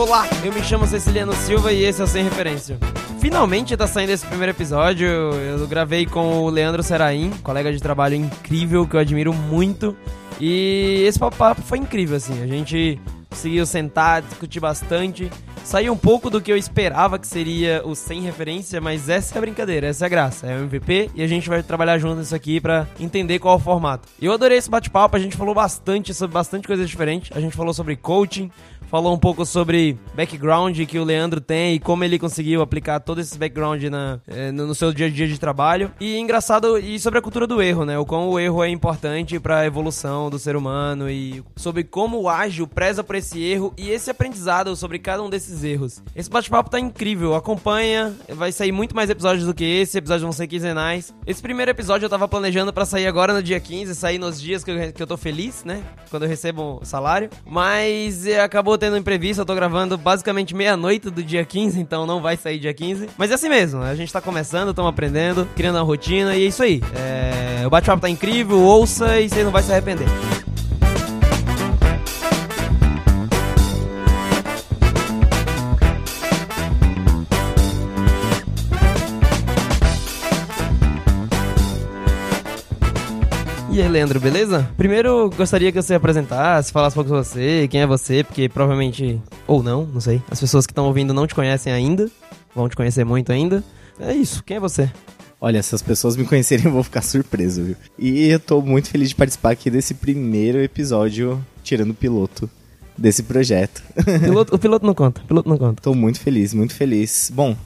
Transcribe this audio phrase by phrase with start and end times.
[0.00, 2.78] Olá, eu me chamo Ceciliano Silva e esse é o Sem Referência.
[3.20, 5.06] Finalmente tá saindo esse primeiro episódio.
[5.06, 9.94] Eu gravei com o Leandro Seraim, colega de trabalho incrível que eu admiro muito.
[10.40, 12.42] E esse papo foi incrível, assim.
[12.42, 15.30] A gente conseguiu sentar, discutir bastante.
[15.62, 19.38] Saiu um pouco do que eu esperava que seria o sem referência, mas essa é
[19.38, 20.46] a brincadeira, essa é a graça.
[20.46, 23.56] É o MVP e a gente vai trabalhar junto nisso aqui para entender qual é
[23.58, 24.08] o formato.
[24.20, 27.30] Eu adorei esse bate-papo, a gente falou bastante sobre bastante coisa diferente.
[27.34, 28.50] A gente falou sobre coaching,
[28.90, 33.20] falou um pouco sobre background que o Leandro tem e como ele conseguiu aplicar todo
[33.20, 35.92] esse background na, eh, no seu dia a dia de trabalho.
[36.00, 37.96] E engraçado, e sobre a cultura do erro, né?
[37.96, 42.20] O como o erro é importante para a evolução do ser humano e sobre como
[42.20, 46.02] o ágil preza por esse erro e esse aprendizado sobre cada um desses erros.
[46.16, 50.32] Esse bate-papo tá incrível, acompanha, vai sair muito mais episódios do que esse, episódios vão
[50.32, 51.14] ser quinzenais.
[51.24, 54.64] Esse primeiro episódio eu tava planejando para sair agora no dia 15, sair nos dias
[54.64, 55.80] que eu, que eu tô feliz, né?
[56.10, 57.30] Quando eu recebo o salário.
[57.46, 62.06] Mas eh, acabou tendo um imprevisto, eu tô gravando basicamente meia-noite do dia 15, então
[62.06, 63.10] não vai sair dia 15.
[63.16, 66.46] Mas é assim mesmo, a gente tá começando, estamos aprendendo, criando uma rotina e é
[66.46, 66.80] isso aí.
[66.96, 67.66] É...
[67.66, 70.06] O bate-papo tá incrível, ouça e você não vai se arrepender.
[83.72, 84.68] E aí, Leandro, beleza?
[84.76, 89.20] Primeiro, gostaria que você apresentasse, falasse um pouco sobre você, quem é você, porque provavelmente,
[89.46, 92.10] ou não, não sei, as pessoas que estão ouvindo não te conhecem ainda,
[92.54, 93.62] vão te conhecer muito ainda.
[94.00, 94.90] É isso, quem é você?
[95.40, 97.76] Olha, se as pessoas me conhecerem, eu vou ficar surpreso, viu?
[97.96, 102.50] E eu tô muito feliz de participar aqui desse primeiro episódio, tirando o piloto
[102.98, 103.82] desse projeto.
[104.20, 105.80] Piloto, o piloto não conta, o piloto não conta.
[105.80, 107.30] tô muito feliz, muito feliz.
[107.32, 107.56] Bom,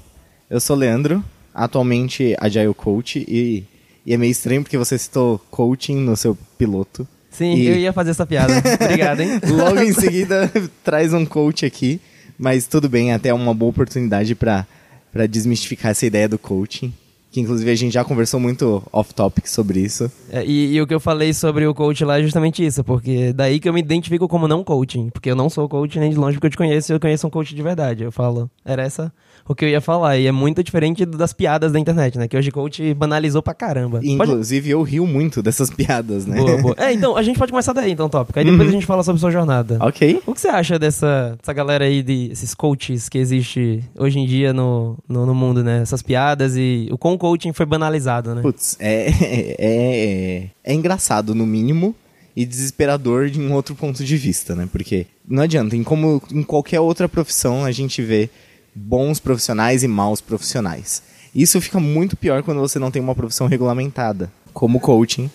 [0.51, 1.25] eu sou Leandro,
[1.55, 3.65] atualmente Agile Coach e
[4.07, 7.07] e é meio estranho porque você citou coaching no seu piloto.
[7.31, 8.55] Sim, E- eu ia fazer essa piada.
[8.81, 9.41] Obrigado, hein?
[9.49, 10.51] Logo em seguida
[10.85, 12.01] traz um coach aqui,
[12.39, 14.67] mas tudo bem, até é uma boa oportunidade para
[15.13, 16.93] para desmistificar essa ideia do coaching,
[17.35, 20.09] que inclusive a gente já conversou muito off-topic sobre isso.
[20.31, 23.33] É, E, e o que eu falei sobre o coach lá é justamente isso, porque
[23.33, 26.17] daí que eu me identifico como não coaching, porque eu não sou coach nem de
[26.17, 28.05] longe porque eu te conheço, eu conheço um coach de verdade.
[28.05, 29.13] Eu falo, era essa
[29.47, 32.27] o que eu ia falar, e é muito diferente das piadas da internet, né?
[32.29, 33.99] Que hoje coach banalizou pra caramba.
[34.03, 36.37] E, Pode- inclusive eu rio muito dessas piadas, né?
[36.37, 36.75] Boa, boa.
[36.79, 38.39] É, então, a gente pode começar daí, então, tópico.
[38.39, 38.69] Aí depois Uhum.
[38.69, 39.77] a gente fala sobre sua jornada.
[39.81, 40.23] ok.
[40.27, 44.25] O que você acha dessa, dessa galera aí, de, esses coaches que existe hoje em
[44.27, 45.83] dia no, no, no mundo, né?
[45.83, 48.43] Essas piadas e o quão coaching foi banalizado, né?
[48.43, 51.95] Putz, é, é, é, é engraçado no mínimo
[52.37, 54.69] e desesperador de um outro ponto de vista, né?
[54.71, 58.29] Porque não adianta, em como em qualquer outra profissão a gente vê
[58.75, 61.03] bons profissionais e maus profissionais.
[61.35, 65.31] Isso fica muito pior quando você não tem uma profissão regulamentada, como coaching,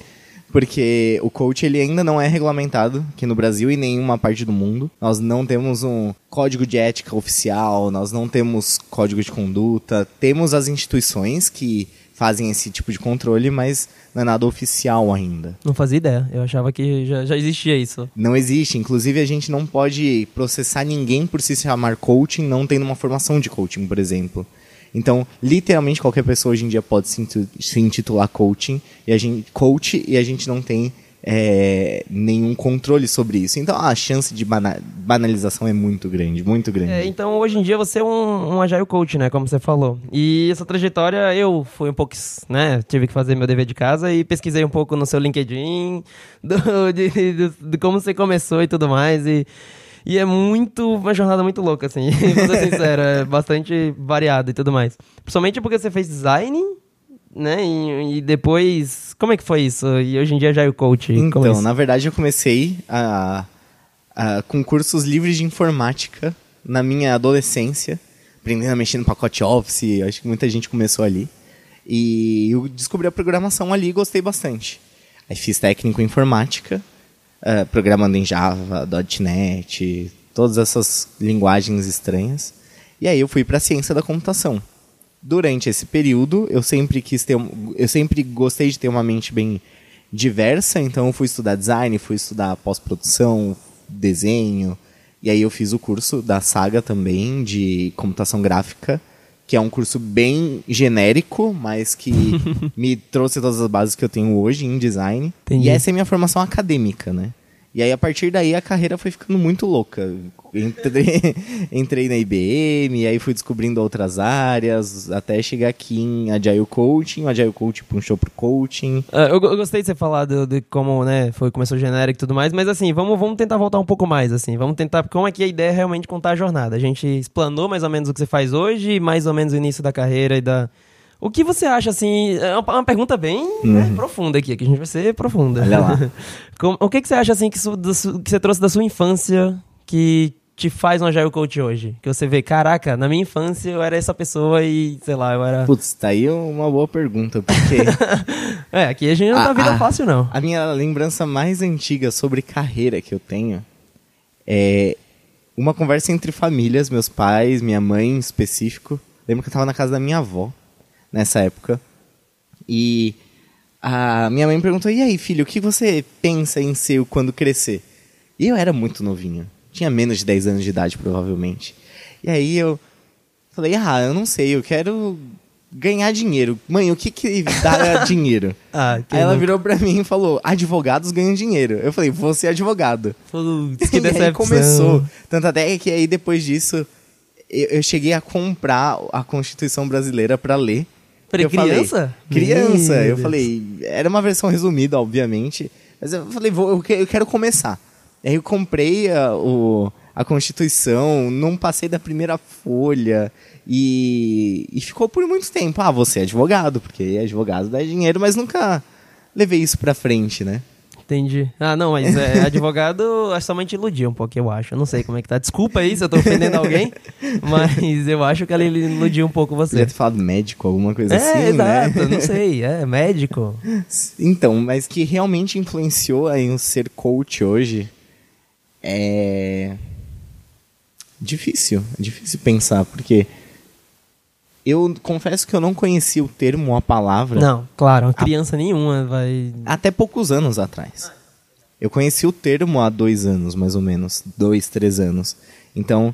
[0.52, 4.46] porque o coach ele ainda não é regulamentado aqui no Brasil e em nenhuma parte
[4.46, 4.90] do mundo.
[5.00, 10.54] Nós não temos um código de ética oficial, nós não temos código de conduta, temos
[10.54, 11.88] as instituições que
[12.20, 15.58] fazem esse tipo de controle, mas não é nada oficial ainda.
[15.64, 16.30] Não fazia ideia.
[16.34, 18.10] Eu achava que já, já existia isso.
[18.14, 18.78] Não existe.
[18.78, 23.40] Inclusive, a gente não pode processar ninguém por se chamar coaching não tendo uma formação
[23.40, 24.46] de coaching, por exemplo.
[24.94, 30.04] Então, literalmente, qualquer pessoa hoje em dia pode se intitular coaching e a gente, coach
[30.08, 30.92] e a gente não tem
[31.22, 33.60] é, nenhum controle sobre isso.
[33.60, 36.92] Então, a chance de bana- banalização é muito grande, muito grande.
[36.94, 39.30] É, então, hoje em dia, você é um, um agile coach, né?
[39.30, 40.00] Como você falou.
[40.14, 42.16] E essa trajetória, eu fui um pouco,
[42.48, 42.82] né?
[42.88, 46.04] Tive que fazer meu dever de casa e pesquisei um pouco no seu LinkedIn,
[46.42, 49.28] do, de, de- de como você começou e tudo mais.
[49.28, 49.46] E,
[50.06, 52.10] e é muito, uma jornada muito louca, assim.
[52.36, 54.98] Vou ser sincero, é bastante variada e tudo mais.
[55.24, 56.62] Principalmente porque você fez design,
[57.36, 57.58] né?
[57.64, 59.86] E, e depois, como é que foi isso?
[60.00, 61.08] E hoje em dia, agile coach.
[61.14, 61.62] como é Então, isso?
[61.62, 63.46] na verdade, eu comecei a,
[64.16, 66.36] a- com cursos livres de informática
[66.66, 68.00] na minha adolescência,
[68.42, 71.28] aprendendo a mexer no pacote Office, acho que muita gente começou ali.
[71.86, 74.80] E eu descobri a programação ali e gostei bastante.
[75.30, 76.82] Aí fiz técnico em informática,
[77.42, 78.88] eh, programando em Java,
[79.20, 82.54] .NET, todas essas linguagens estranhas.
[83.02, 84.62] E aí eu fui para a ciência da computação.
[85.22, 87.38] Durante esse período, eu sempre quis ter,
[87.76, 89.62] eu sempre gostei de ter uma mente bem
[90.12, 93.56] diversa, então eu fui estudar design, fui estudar pós-produção,
[93.88, 94.78] desenho,
[95.22, 99.02] e aí eu fiz o curso da Saga também de computação gráfica,
[99.50, 102.14] que é um curso bem genérico, mas que
[102.78, 105.34] me trouxe todas as bases que eu tenho hoje em design.
[105.42, 105.66] Entendi.
[105.66, 107.34] E essa é a minha formação acadêmica, né?
[107.74, 110.12] E aí, a partir daí, a carreira foi ficando muito louca.
[110.54, 111.36] Entrei,
[111.72, 117.26] entrei na IBM, aí fui descobrindo outras áreas, até chegar aqui em Agile Coaching.
[117.26, 119.04] O Agile Coaching puxou pro coaching.
[119.12, 122.20] Ah, eu, eu gostei de você falar de, de como, né, foi, começou genérico e
[122.20, 124.58] tudo mais, mas assim, vamos, vamos tentar voltar um pouco mais, assim.
[124.58, 126.76] Vamos tentar, como é que a ideia é realmente contar a jornada.
[126.76, 129.58] A gente explanou mais ou menos o que você faz hoje, mais ou menos o
[129.58, 130.70] início da carreira e da...
[131.22, 134.78] O que você acha, assim, é uma, pergunta bem né, profunda aqui, que a gente
[134.78, 135.62] vai ser profunda.
[135.62, 136.00] Olha lá.
[136.58, 138.70] Como- o que, que você acha, assim, que, su- do su- que você trouxe da
[138.70, 141.96] sua infância que te faz um Agile Coach hoje?
[142.02, 145.44] Que você vê, caraca, na minha infância eu era essa pessoa e, sei lá, eu
[145.44, 145.66] era...
[145.66, 147.78] Putz, tá aí uma boa pergunta, porque
[148.72, 149.78] É, aqui a gente não tá Ah, vida ah.
[149.78, 150.30] fácil, não.
[150.32, 153.62] a minha lembrança mais antiga sobre carreira que eu tenho
[154.48, 154.96] é
[155.58, 158.98] uma conversa entre famílias, meus pais, minha mãe em específico.
[159.28, 160.52] Lembro que eu tava na casa da minha avó
[161.12, 161.80] nessa época.
[162.68, 163.16] E
[163.82, 167.82] a minha mãe perguntou: "E aí, filho, o que você pensa em ser quando crescer?"
[168.38, 169.50] E eu era muito novinho.
[169.72, 171.76] Tinha menos de 10 anos de idade, provavelmente.
[172.24, 172.80] E aí eu
[173.52, 175.18] falei: "Ah, eu não sei, eu quero
[175.72, 176.60] ganhar dinheiro.
[176.68, 181.12] Mãe, o que que dá dinheiro?" Ah, Aí ela virou pra mim e falou: advogados
[181.12, 181.76] ganham dinheiro.
[181.76, 183.16] Eu falei, vou ser advogado.
[183.32, 184.28] Putz, que e decepção.
[184.28, 185.04] aí começou.
[185.30, 186.86] Tanto até que aí depois disso,
[187.50, 190.86] eu, eu cheguei a comprar a Constituição Brasileira pra ler.
[191.30, 192.16] Peraí, Eu falei, criança?
[192.30, 192.94] criança.
[192.94, 193.22] Meu Eu Deus.
[193.22, 195.72] falei, era uma versão resumida, obviamente.
[196.02, 197.80] Mas eu falei, vou, eu, que- eu quero começar.
[198.24, 203.32] Aí eu comprei a, o, a Constituição, não passei da primeira folha.
[203.68, 205.80] E, e ficou por muito tempo.
[205.82, 208.84] Ah, você é advogado, porque advogado dá dinheiro, mas nunca
[209.36, 210.62] levei isso pra frente, né?
[211.10, 211.50] Entendi.
[211.60, 214.76] Ah, não, mas é, advogado é somente iludir um pouco, eu acho.
[214.76, 215.40] Eu não sei como é que tá.
[215.40, 216.94] Desculpa aí se eu tô ofendendo alguém,
[217.42, 219.80] mas eu acho que ela iludiu um pouco Você você.
[219.80, 222.06] ia ter falado médico, alguma coisa É, assim, exato, né?
[222.06, 223.58] não sei, é médico.
[224.20, 227.90] Então, mas que realmente influenciou aí o ser coach hoje
[228.84, 229.76] é
[231.20, 233.26] difícil, é difícil pensar, porque
[234.70, 238.56] eu confesso que eu não conhecia o termo ou a palavra Não, claro, uma criança
[238.58, 239.54] nenhuma vai.
[239.66, 241.12] até poucos anos atrás.
[241.80, 245.36] Eu conheci o termo há dois anos, mais ou menos, dois, três anos.
[245.76, 246.14] Então,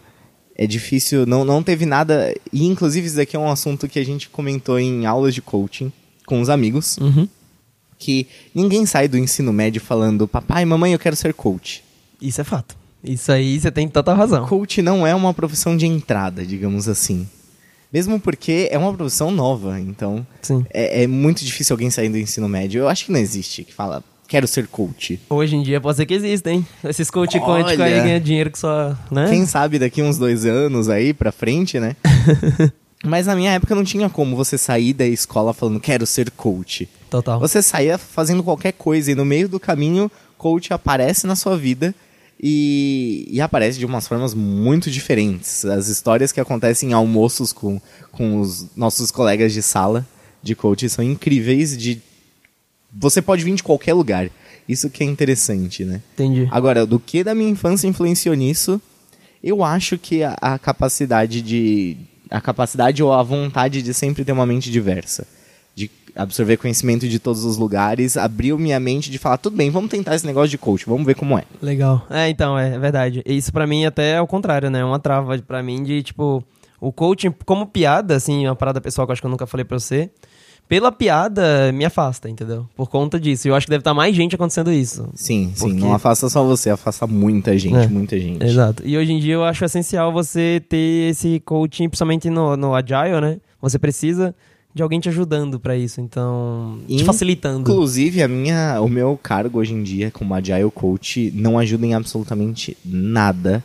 [0.56, 2.34] é difícil, não, não teve nada.
[2.54, 5.92] E inclusive isso daqui é um assunto que a gente comentou em aulas de coaching
[6.25, 6.98] com os amigos.
[6.98, 7.28] Uhum.
[7.98, 11.84] que ninguém sai do ensino médio falando papai, mamãe, eu quero ser coach.
[12.22, 12.75] Isso é fato.
[13.04, 14.46] Isso aí você tem tanta razão.
[14.48, 17.28] Coach não é uma profissão de entrada, digamos assim.
[17.96, 20.66] Mesmo porque é uma profissão nova, então Sim.
[20.74, 22.80] é, é muito difícil alguém sair do ensino médio.
[22.80, 25.18] Eu acho que não existe que fala, quero ser coach.
[25.30, 26.68] Hoje em dia pode ser que exista, hein?
[26.84, 28.94] Esses coach quânticos aí ganham dinheiro que só.
[29.10, 29.30] Né?
[29.30, 31.96] Quem sabe daqui uns dois anos aí pra frente, né?
[33.02, 36.90] Mas na minha época não tinha como você sair da escola falando, quero ser coach.
[37.10, 37.40] Total.
[37.40, 41.96] Você saía fazendo qualquer coisa e no meio do caminho, coach aparece na sua vida
[42.42, 45.66] e, e aparece de umas formas muito diferentes.
[45.66, 47.80] As histórias que acontecem em almoços com,
[48.12, 50.06] com os nossos colegas de sala
[50.44, 51.78] de coach são incríveis.
[51.78, 52.02] De
[52.94, 54.30] você pode vir de qualquer lugar.
[54.68, 56.02] Isso que é interessante, né?
[56.14, 56.48] Entendi.
[56.52, 58.82] Agora, do que da minha infância influenciou nisso?
[59.44, 61.98] Eu acho que a, a capacidade de.
[62.30, 65.28] A capacidade ou a vontade de sempre ter uma mente diversa.
[66.16, 70.16] Absorver conhecimento de todos os lugares, abriu minha mente de falar, tudo bem, vamos tentar
[70.16, 71.44] esse negócio de coach, vamos ver como é.
[71.62, 72.06] Legal.
[72.10, 73.22] É, então, é, é verdade.
[73.26, 74.80] Isso pra mim até é o contrário, né?
[74.80, 76.42] É uma trava pra mim de, tipo,
[76.80, 79.66] o coaching como piada, assim, uma parada pessoal que eu acho que eu nunca falei
[79.66, 80.10] pra você.
[80.68, 82.68] Pela piada, me afasta, entendeu?
[82.75, 83.48] Por conta disso.
[83.48, 85.08] E eu acho que deve estar mais gente acontecendo isso.
[85.13, 88.44] Sim, sim, Porque- não afasta só você, afasta muita gente, É, muita gente.
[88.44, 88.82] Exato.
[88.84, 93.22] E hoje em dia eu acho essencial você ter esse coaching, principalmente no, no Agile,
[93.22, 93.38] né?
[93.62, 94.34] Você precisa
[94.75, 96.01] de alguém te ajudando pra isso.
[96.01, 97.62] Então, te In- facilitando.
[97.62, 101.94] Inclusive, a minha, o meu cargo hoje em dia como Agile Coach não ajuda em
[101.94, 103.63] absolutamente nada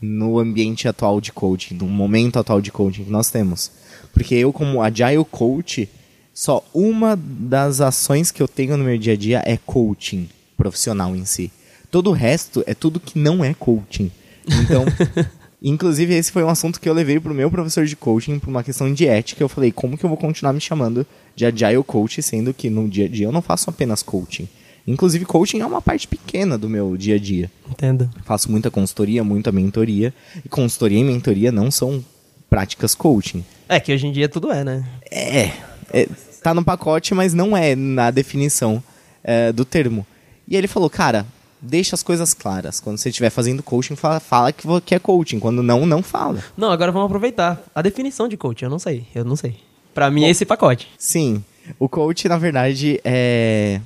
[0.00, 3.70] no ambiente atual de coaching, no momento atual de coaching que nós temos.
[4.12, 5.88] Porque eu, como Agile Coach,
[6.32, 11.14] só uma das ações que eu tenho no meu dia a dia é coaching profissional
[11.14, 11.52] em si.
[11.90, 14.10] Todo o resto é tudo que não é coaching.
[14.46, 14.84] Então,
[15.68, 18.62] inclusive esse foi um assunto que eu levei pro meu professor de coaching por uma
[18.62, 19.42] questão de ética.
[19.42, 22.88] Eu falei, como que eu vou continuar me chamando de Agile Coach, sendo que no
[22.88, 24.48] dia a dia eu não faço apenas coaching.
[24.86, 27.50] Inclusive, coaching é uma parte pequena do meu dia a dia.
[27.68, 28.08] Entendo.
[28.24, 30.14] Faço muita consultoria, muita mentoria.
[30.44, 32.04] E consultoria e mentoria não são
[32.48, 33.44] práticas coaching.
[33.68, 34.88] É que hoje em dia tudo é, né?
[35.10, 35.50] É,
[35.92, 36.08] é,
[36.40, 38.80] tá no pacote, mas não é na definição
[39.24, 40.06] é, do termo.
[40.46, 41.26] E ele falou, cara,
[41.60, 42.80] deixa as coisas claras.
[42.80, 45.38] Quando você estiver fazendo coaching, fala, fala que que é coaching.
[45.38, 46.42] Quando não, não fala.
[46.56, 47.62] Não, agora vamos aproveitar.
[47.74, 49.06] A definição de coaching, eu não sei.
[49.14, 49.56] Eu não sei.
[49.94, 50.88] Pra mim é esse pacote.
[50.98, 51.42] Sim,
[51.78, 53.80] o coach, na verdade, é,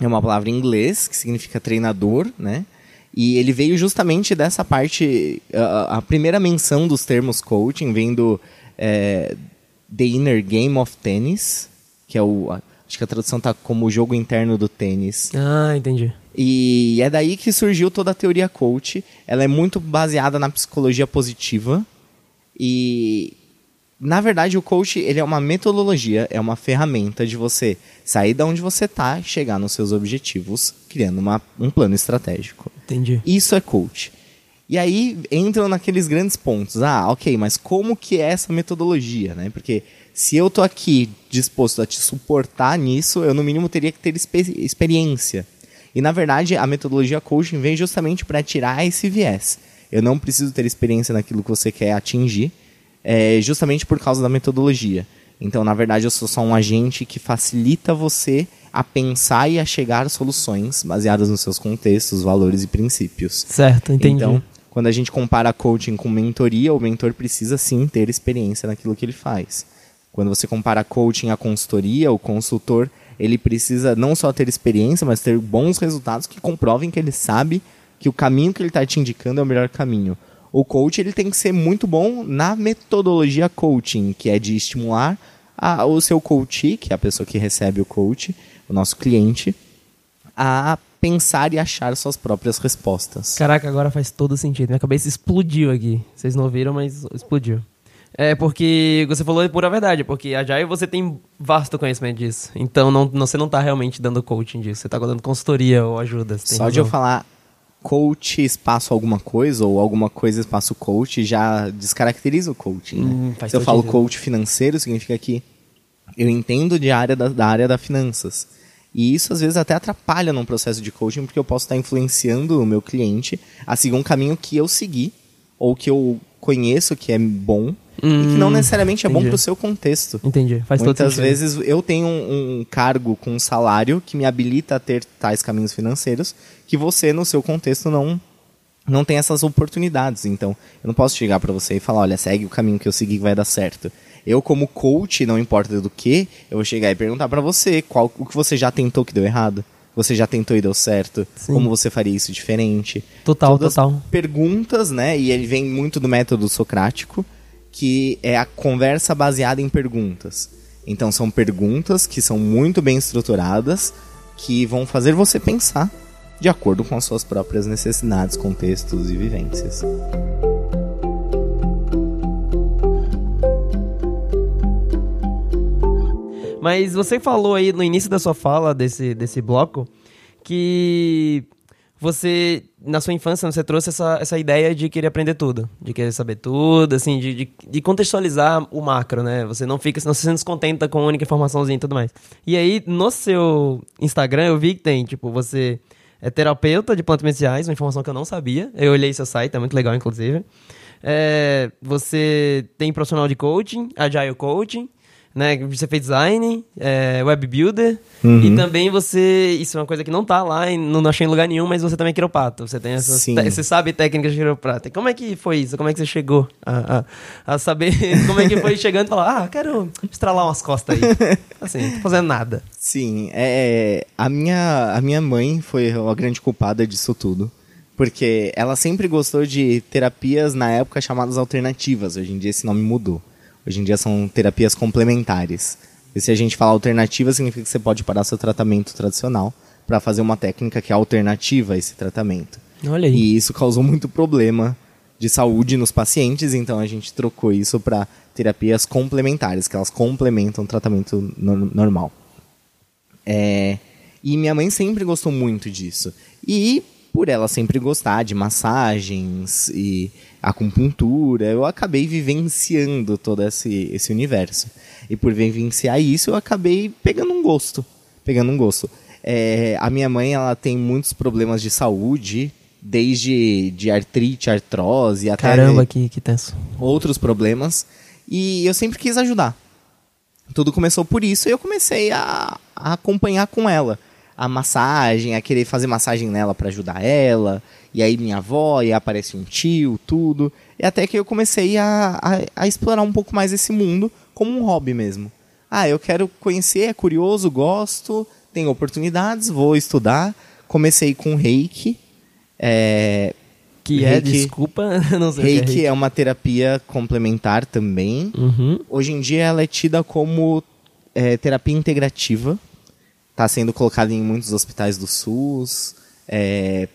[0.00, 2.64] é uma palavra em inglês que significa treinador, né?
[3.14, 5.40] E ele veio justamente dessa parte.
[5.52, 8.40] A, a primeira menção dos termos coaching vem do
[8.76, 9.36] é,
[9.94, 11.68] The Inner Game of Tennis,
[12.08, 12.58] que é o.
[12.92, 15.32] Acho que a tradução tá como o jogo interno do tênis.
[15.34, 16.12] Ah, entendi.
[16.36, 19.02] E é daí que surgiu toda a teoria coach.
[19.26, 21.86] Ela é muito baseada na psicologia positiva.
[22.60, 23.32] E
[23.98, 28.44] na verdade o coach ele é uma metodologia, é uma ferramenta de você sair da
[28.44, 32.70] onde você está e chegar nos seus objetivos, criando uma, um plano estratégico.
[32.84, 33.22] Entendi.
[33.24, 34.12] Isso é coach.
[34.68, 36.82] E aí entram naqueles grandes pontos.
[36.82, 39.50] Ah, ok, mas como que é essa metodologia, né?
[39.50, 39.82] Porque
[40.14, 44.14] se eu tô aqui disposto a te suportar nisso, eu no mínimo teria que ter
[44.56, 45.46] experiência.
[45.94, 49.58] E na verdade, a metodologia coaching vem justamente para tirar esse viés.
[49.90, 52.50] Eu não preciso ter experiência naquilo que você quer atingir,
[53.04, 55.06] é, justamente por causa da metodologia.
[55.38, 59.66] Então, na verdade, eu sou só um agente que facilita você a pensar e a
[59.66, 63.44] chegar a soluções baseadas nos seus contextos, valores e princípios.
[63.46, 64.22] Certo, entendi.
[64.22, 68.96] Então, quando a gente compara coaching com mentoria, o mentor precisa sim ter experiência naquilo
[68.96, 69.66] que ele faz.
[70.10, 72.88] Quando você compara coaching a consultoria, o consultor
[73.20, 77.60] ele precisa não só ter experiência, mas ter bons resultados que comprovem que ele sabe
[77.98, 80.16] que o caminho que ele está te indicando é o melhor caminho.
[80.50, 85.18] O coach ele tem que ser muito bom na metodologia coaching, que é de estimular
[85.54, 88.34] a, o seu coach, que é a pessoa que recebe o coach,
[88.66, 89.54] o nosso cliente,
[90.34, 93.34] a pensar e achar suas próprias respostas.
[93.34, 94.68] Caraca, agora faz todo sentido.
[94.68, 96.00] Minha cabeça explodiu aqui.
[96.14, 97.60] Vocês não viram, mas explodiu.
[98.14, 102.50] É porque você falou pura verdade, porque a Jai você tem vasto conhecimento disso.
[102.54, 106.38] Então não, você não está realmente dando coaching disso, você está dando consultoria ou ajuda.
[106.38, 107.26] Só de eu falar
[107.82, 113.00] coach espaço alguma coisa ou alguma coisa espaço coach já descaracteriza o coaching.
[113.00, 113.10] Né?
[113.12, 115.42] Hum, Se eu falo coach financeiro, significa que
[116.16, 118.61] eu entendo de área da, da área das finanças.
[118.94, 122.60] E isso às vezes até atrapalha num processo de coaching, porque eu posso estar influenciando
[122.60, 125.12] o meu cliente a seguir um caminho que eu segui,
[125.58, 129.24] ou que eu conheço que é bom, Hum, e que não hum, necessariamente é entendi.
[129.24, 130.20] bom para o seu contexto.
[130.24, 134.24] Entendi, faz Muitas todo vezes eu tenho um, um, cargo com um salário que me
[134.24, 136.34] habilita a ter tais caminhos financeiros
[136.66, 138.20] que você, no seu contexto, não
[138.88, 140.24] não tem essas oportunidades.
[140.24, 142.92] Então, eu não posso chegar para você e falar, olha, segue o caminho que eu
[142.92, 143.92] segui que vai dar certo.
[144.26, 148.12] Eu, como coach, não importa do que, eu vou chegar e perguntar para você qual
[148.18, 149.64] o que você já tentou que deu errado.
[149.94, 151.26] Você já tentou e deu certo?
[151.36, 151.52] Sim.
[151.52, 153.04] Como você faria isso diferente?
[153.24, 154.02] Total, Todas total.
[154.10, 155.18] Perguntas, né?
[155.18, 157.26] E ele vem muito do método socrático
[157.72, 160.50] que é a conversa baseada em perguntas.
[160.86, 163.94] Então são perguntas que são muito bem estruturadas,
[164.36, 165.90] que vão fazer você pensar
[166.38, 169.82] de acordo com as suas próprias necessidades, contextos e vivências.
[176.62, 179.84] Mas você falou aí no início da sua fala desse, desse bloco
[180.44, 181.42] que
[181.98, 186.12] você, na sua infância, você trouxe essa, essa ideia de querer aprender tudo, de querer
[186.12, 189.44] saber tudo, assim, de, de, de contextualizar o macro, né?
[189.44, 192.14] Você não fica, não se descontenta com a única informaçãozinha e tudo mais.
[192.46, 195.80] E aí, no seu Instagram, eu vi que tem, tipo, você
[196.20, 198.70] é terapeuta de plantas medicinais, uma informação que eu não sabia.
[198.76, 200.44] Eu olhei seu site, é muito legal, inclusive.
[201.02, 204.88] É, você tem profissional de coaching, agile coaching,
[205.34, 205.56] né?
[205.66, 208.40] Você fez design, é, web builder uhum.
[208.40, 209.56] e também você.
[209.60, 211.82] Isso é uma coisa que não tá lá, e não achei em lugar nenhum, mas
[211.82, 212.66] você também é quiropato.
[212.66, 213.24] Você tem essas.
[213.24, 214.90] Te, você sabe técnicas de quiroprata.
[214.90, 215.76] Como é que foi isso?
[215.76, 217.04] Como é que você chegou a,
[217.46, 217.92] a, a saber?
[218.26, 221.38] como é que foi chegando e falar, ah, quero estralar umas costas aí.
[221.60, 222.62] Assim, não tô fazendo nada.
[222.78, 227.50] Sim, é, a, minha, a minha mãe foi a grande culpada disso tudo.
[227.96, 232.16] Porque ela sempre gostou de terapias na época chamadas alternativas.
[232.16, 233.22] Hoje em dia esse nome mudou.
[233.66, 235.78] Hoje em dia são terapias complementares.
[236.14, 239.52] E se a gente fala alternativa, significa que você pode parar seu tratamento tradicional
[239.86, 242.60] para fazer uma técnica que é alternativa a esse tratamento.
[242.86, 243.14] Olha aí.
[243.14, 244.76] E isso causou muito problema
[245.18, 250.64] de saúde nos pacientes, então a gente trocou isso para terapias complementares, que elas complementam
[250.64, 252.10] o tratamento no normal.
[253.24, 253.78] É...
[254.24, 256.12] E minha mãe sempre gostou muito disso.
[256.46, 260.10] E por ela sempre gostar de massagens e
[260.42, 264.66] acupuntura, eu acabei vivenciando todo esse, esse universo.
[265.08, 267.84] E por vivenciar isso, eu acabei pegando um gosto.
[268.24, 268.90] Pegando um gosto.
[269.22, 275.42] É, a minha mãe ela tem muitos problemas de saúde, desde de artrite, artrose, até
[275.42, 276.56] Caramba, que, que tenso.
[276.78, 277.86] outros problemas.
[278.28, 279.56] E eu sempre quis ajudar.
[280.52, 283.98] Tudo começou por isso e eu comecei a, a acompanhar com ela
[284.36, 287.62] a massagem, a querer fazer massagem nela para ajudar ela.
[287.94, 290.50] E aí minha avó, e aparece um tio, tudo.
[290.78, 294.50] E até que eu comecei a, a, a, explorar um pouco mais esse mundo como
[294.58, 295.30] um hobby mesmo.
[295.70, 300.34] Ah, eu quero conhecer, é curioso, gosto, tem oportunidades, vou estudar.
[300.66, 301.98] Comecei com reiki.
[302.58, 303.34] É,
[303.84, 305.86] Que é, Reiki- desculpa, não sei é reiki reiki.
[305.86, 308.32] é uma terapia complementar também.
[308.36, 308.78] Uhum.
[308.88, 310.62] Hoje em dia ela é tida como
[311.14, 312.58] é, terapia integrativa.
[313.32, 315.94] Está sendo colocada em muitos hospitais do SUS